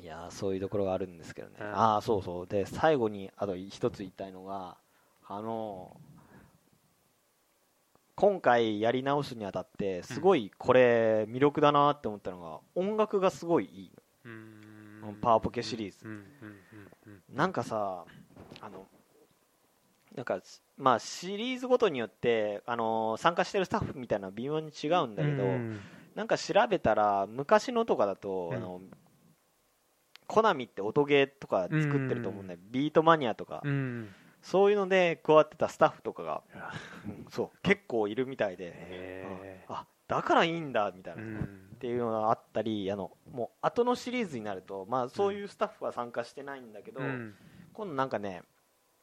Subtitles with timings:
[0.00, 1.66] いやーそういうところがあるんですけどね、うん。
[1.74, 2.46] ああそうそう。
[2.46, 4.76] で最後にあと一つ言いたいのが
[5.26, 5.96] あの
[8.14, 13.92] 今回やり直すにあたってすごいこれ魅力だなって思ったのが音楽がすごいいい
[14.24, 15.00] うーん。
[15.00, 16.06] のパワポケシリーズ。
[17.32, 18.04] なんかさ
[18.60, 18.86] あの
[20.14, 20.40] なんか
[20.76, 25.80] まあシリーズごとによってあの参加してるスタッフみたいなのは微妙に違うんだけど、うん。
[26.14, 28.56] なんか調べたら昔のとかだと、うん。
[28.56, 28.80] あの
[30.26, 34.14] コナミって音ゲーとか作ってると思うんだよ、ビートマニアとか、うん。
[34.42, 36.42] そういうので加わってたスタッフとかが、
[37.30, 41.46] そう結構いるみたいで、へあだからいいんだみたいな、っ
[41.78, 47.34] ていうのがあったりあのもう後のシリーズになると、まあ、そういうスタッフは参加してないんだけど、うん。
[47.72, 48.42] 今度なんかね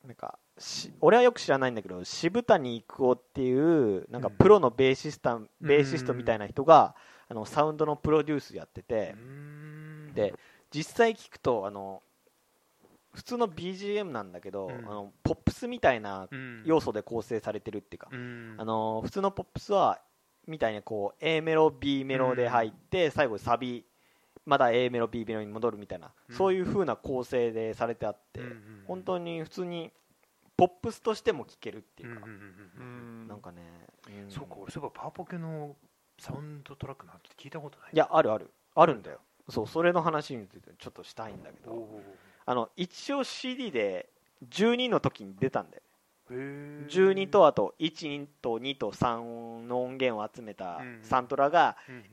[0.06, 6.96] なんかし俺はよく知らないんだけど渋谷育夫っていうなんかプロのベーシスタ、ベーシストみたいな人が
[7.28, 10.14] あのサウンドのプロデュースやってて、うん。
[10.14, 10.34] で
[10.72, 12.02] 実際聞くとあの
[13.14, 14.72] 普通の BGM なんだけど、うん。
[14.72, 16.64] あのポップスみたいなうん。
[16.66, 18.56] 要素で構成されてるっていうか、うん。
[18.58, 20.00] あの普通のポップスは
[20.48, 23.86] みたいにこう A メロ B メロで入って、最後サビ
[24.46, 26.36] まだ A メロ B メロに戻るみたいな、うん。
[26.36, 29.92] そういう風な構成でされてあって、うんうん本当に普通に
[30.58, 33.62] ポップスとしても聴けるっていうか、うんうんうんうんなんかね、
[34.08, 34.32] うん。
[34.32, 35.76] そうか俺そういえばパワポケの
[36.20, 37.90] サウンドトラックなんて聞いたことない。
[37.94, 38.52] いやあるある。
[38.76, 39.20] あるんだよ
[39.50, 41.88] そうそれの話についてちょっとしたいんだけど
[42.46, 44.10] あの一応 CD で
[44.50, 45.84] 12の時に出たんだよ。
[46.32, 52.04] へえ12とあと1と2と3の音源を集めたうんサントラがうんうん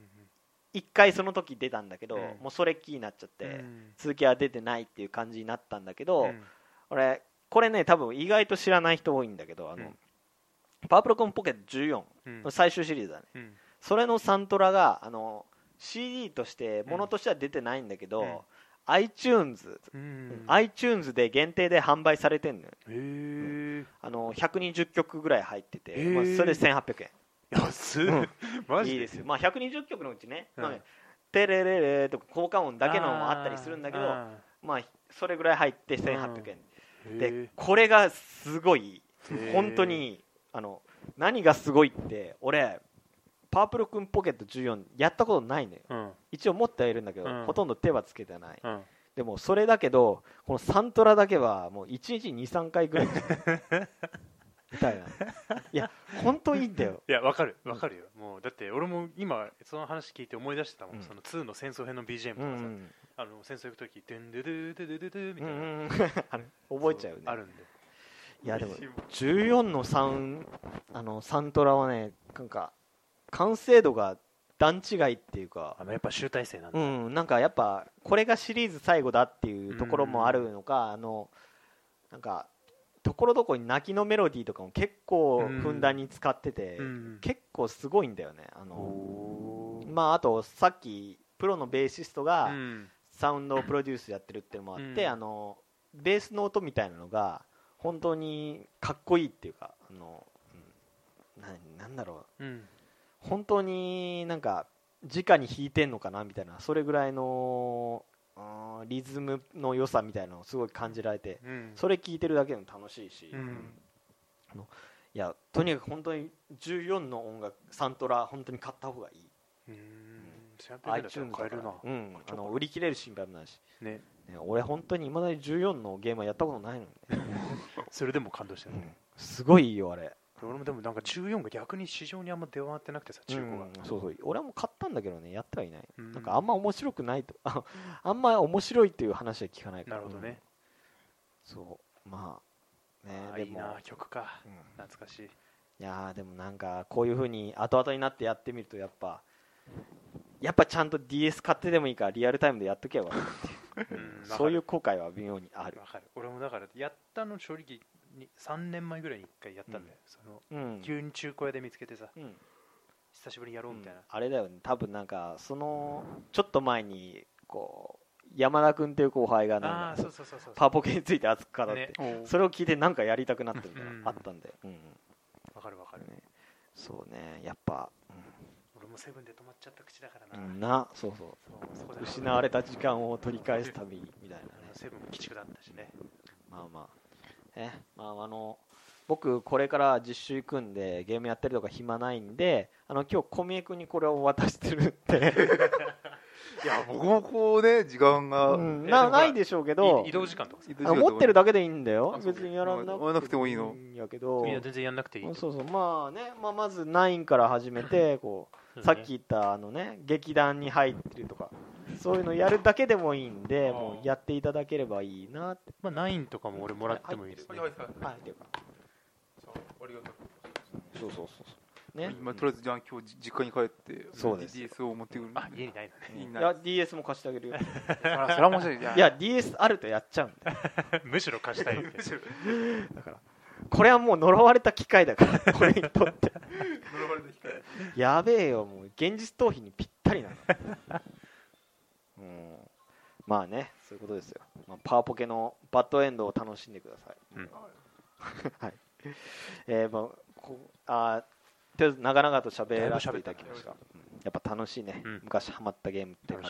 [0.73, 2.21] 1回その時出たんだけど、うん。
[2.41, 3.93] もうそれっきりになっちゃって、うん。
[3.97, 6.43] 続きは出てないっていう感じになったんだけど、うん。
[6.89, 9.97] 俺これね多分意外と知らない人多いんだけどあの、うん。
[10.87, 12.03] パワープロコンポケット14、
[12.45, 12.51] うん。
[12.51, 13.25] 最終シリーズだね。
[13.35, 13.53] うん。
[13.81, 15.45] それのサントラがあの
[15.77, 18.37] CD としてものとしては出てないんだけど、うん。
[18.89, 22.69] iTunes、うん、iTunes で限定で販売されてんのよ。
[22.87, 27.09] へえあの120曲ぐらい入ってて、まあ、それで1800円。
[27.51, 28.29] 安っ、うん。
[28.67, 30.63] マジいいですよ、まあ、120曲のうちね、うん。
[30.63, 30.81] まあね
[31.29, 34.29] テレレレとか効果音だけのもあったりするんだけどあ
[34.61, 39.01] まあ、それぐらい入って1800円、ーでこれがすごい。
[39.51, 40.23] 本当に
[40.53, 40.81] あの
[41.17, 42.79] 何がすごいって俺
[43.49, 45.81] パープルくんポケット14やったことないのよ。
[45.89, 46.11] うん。
[46.31, 47.45] 一応持ってはいるんだけど、うん。
[47.45, 48.59] ほとんど手はつけてない。
[48.63, 48.81] うん。
[49.15, 53.07] でもそれだけどこのサントラだけはもう1日23回ぐらい。
[54.69, 55.05] みたいな。
[55.71, 55.89] いや
[56.23, 57.01] 本当いいんだよ。
[57.07, 57.55] いやわかる。
[57.63, 61.03] わかるよ、もうだって俺も今その話聞いて思い出してたもん、うん。
[61.03, 67.53] その2の戦争編の BGM とうかさ、んあの戦争行く時ドゥンドゥドゥドゥドゥドゥみたいな、うんうん覚えちゃうよねあるんで
[68.43, 70.45] いやでも嬉し14のサン
[70.93, 72.71] あのサントラはねなんか
[73.31, 74.17] 完成度が
[74.57, 75.75] 段違いっていうか。
[75.79, 81.29] あのやっぱ集大成なんだ、うんなんかやっぱこれがシリーズ最後だっていうところもあるのかあの
[82.11, 82.47] なんか
[83.03, 87.17] ところどころに泣きのメロディーとかも結構ふんだんに使ってて、うん。
[87.21, 88.43] 結構すごいんだよね。
[88.53, 92.89] あのまああとさっきプロのベーシストがうん。
[93.11, 95.09] サウンドをプロデュースやってるっていうのもあって、うん。
[95.09, 95.57] あの
[95.93, 97.41] ベースの音みたいなのが
[97.77, 100.27] 本当にかっこいいっていうかあの、
[101.37, 101.47] うん、な
[101.79, 102.43] なんだろう。
[102.43, 102.61] うん
[103.29, 104.67] 本当になんか
[105.03, 108.03] 直に弾いてんのかなみたいなそれぐらいの
[108.87, 111.71] リズムの良さみたいなのをすごい感じられてうん。
[111.75, 113.73] それ聞いてるだけでも楽しいし、うん。
[115.13, 116.29] いやとにかく本当に
[116.59, 119.29] 14の音楽サントラ本当に買った方がいい。
[119.69, 119.75] うん。
[120.57, 124.01] 1800円だったら iTunes 買えるな、うん、あの売り切れる心配もないし、ね。
[124.27, 127.25] ね、俺本当にいまだに14のゲームはやったことないのにね、
[127.89, 128.95] それでも感動したうね、ん。
[129.15, 134.15] すごいいいよあれ俺もでもなんか14が逆に市場にあんま出回ってなくてさ中古が、うんそうそう。
[134.23, 136.11] 俺はもう買ったんだけどねやってはいない、うん。
[136.11, 137.35] なんかあんま面白くないと。
[137.43, 137.63] あ
[138.03, 139.97] あんま面白いっていう話は聞かないから。
[139.97, 140.41] なるほどね、
[141.43, 142.09] そう。
[142.09, 142.39] ま
[143.03, 144.41] あねあーいいでもな曲か。
[144.45, 144.51] うん。
[144.77, 145.25] 懐かしい。
[145.25, 145.29] い
[145.79, 149.21] やーでもなんかこういう風に後々になってやってみるとやっぱ
[150.39, 153.81] やっぱちゃんと DS 買ってでもいいからリアルタイムでやっとけばう。
[153.95, 154.25] ん。
[154.25, 155.79] そういう後悔は微妙にある。
[155.79, 156.05] わかる。
[156.15, 157.81] 俺もだからやったの正直に
[158.37, 162.35] 3年前ぐらいに1回やったんだよ、そのうん、急に中古屋で見つけてさうん。
[163.13, 164.59] 久しぶりにやろうみたいな、あれだよね。
[164.61, 169.95] 多分なんかそのちょっと前にこう山田君っていう後輩があなん
[170.55, 172.21] パワポケについて熱く語って、ね。
[172.25, 173.91] それを聞いてなんかやりたくなってみたいな。
[173.91, 174.07] うん。
[174.07, 174.53] あったんで、
[175.55, 176.03] わかるわかる。
[176.03, 176.19] ね。
[176.75, 177.41] そうね。
[177.43, 177.89] やっぱ、
[178.75, 180.59] 俺もセブンで止まっちゃった口だからな、うん。
[180.59, 181.27] なそうそう。
[181.49, 184.49] そうそこで失われた時間を取り返すためにみたいなね。
[184.73, 185.89] セブンも鬼畜だったしね。
[186.49, 186.96] まあまあ
[187.57, 188.57] えまああの
[189.07, 195.33] 僕これから実習行くんでゲームやったりとか暇ないんであの今日小宮君にこれを渡してるって
[196.63, 198.85] いや僕もこうね時間が、うん。
[198.85, 202.19] なないでしょうけど移動時間とか持ってるだけでいいんだよ。
[202.23, 203.47] 別にやらなやらなくても。
[203.47, 205.63] いいのんやけどいや全然やんなくていいそうそう。
[205.65, 211.51] まあね、まあ、まず9から始めてこう さっき言ったあのね劇団に入ってるとか
[212.01, 215.73] そういうのやるだけでもいいんでもうやっていただければいいなって。
[215.81, 217.51] まあ9とかも俺もらってもいいです。
[217.51, 218.45] ねはいはいはいうか。
[220.99, 221.43] そうそうそうそ
[221.95, 222.15] うね。
[222.19, 224.55] 今とりあえずじゃあ今日実家に帰ってそうです。
[224.55, 225.31] DS を持ってくる。
[225.33, 226.39] あ家にないのね。
[226.39, 226.41] い。
[226.41, 227.55] や DS も貸してあげるよ。
[227.87, 228.77] それは面白い。
[228.77, 230.57] いやいや DS あるとやっちゃうんだよ。
[231.05, 231.97] むしろ貸したいって。
[232.93, 233.17] だから
[233.69, 236.31] これはもう呪われた機械だから 俺にとって。
[236.93, 237.51] 呪われた機会
[237.95, 238.85] やべえよもう。
[238.85, 240.35] 現実逃避にぴったりなの。
[240.35, 241.16] うん
[243.27, 247.49] まあねそういうことですよ、まあ、パワポケのバッドエンドを楽しんでください、うん。
[248.59, 248.73] はい。
[249.67, 251.21] えーまあ、こあー
[251.77, 253.71] とりあえず長々と喋らせていただきました。
[253.71, 253.77] うん
[254.23, 255.21] やっぱ楽しいね、うん。
[255.23, 256.41] 昔ハマったゲームってま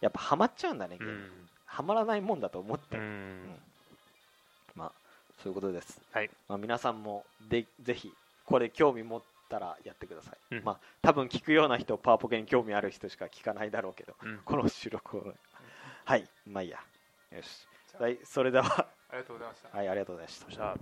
[0.00, 2.96] やっぱハマっちゃうんだねゲうーム、んハマらないもんだと思って。
[2.98, 3.56] うる、ん。
[4.74, 4.92] まあ
[5.42, 6.30] そういうことです、はい。
[6.48, 8.12] まあ、皆さんもでぜひ
[8.44, 10.64] これ興味持ったらやってください、うん。
[10.64, 14.38] まあ多分聞くような人パワポケに興味ある人しか聞かないだろうけどうん。
[14.44, 15.34] この収録を
[16.10, 16.78] はいまあいいや。
[17.30, 17.68] よし。
[17.96, 18.64] はいそれでは。
[18.64, 19.78] ありがとうございました。
[19.78, 20.76] はいありがとうございました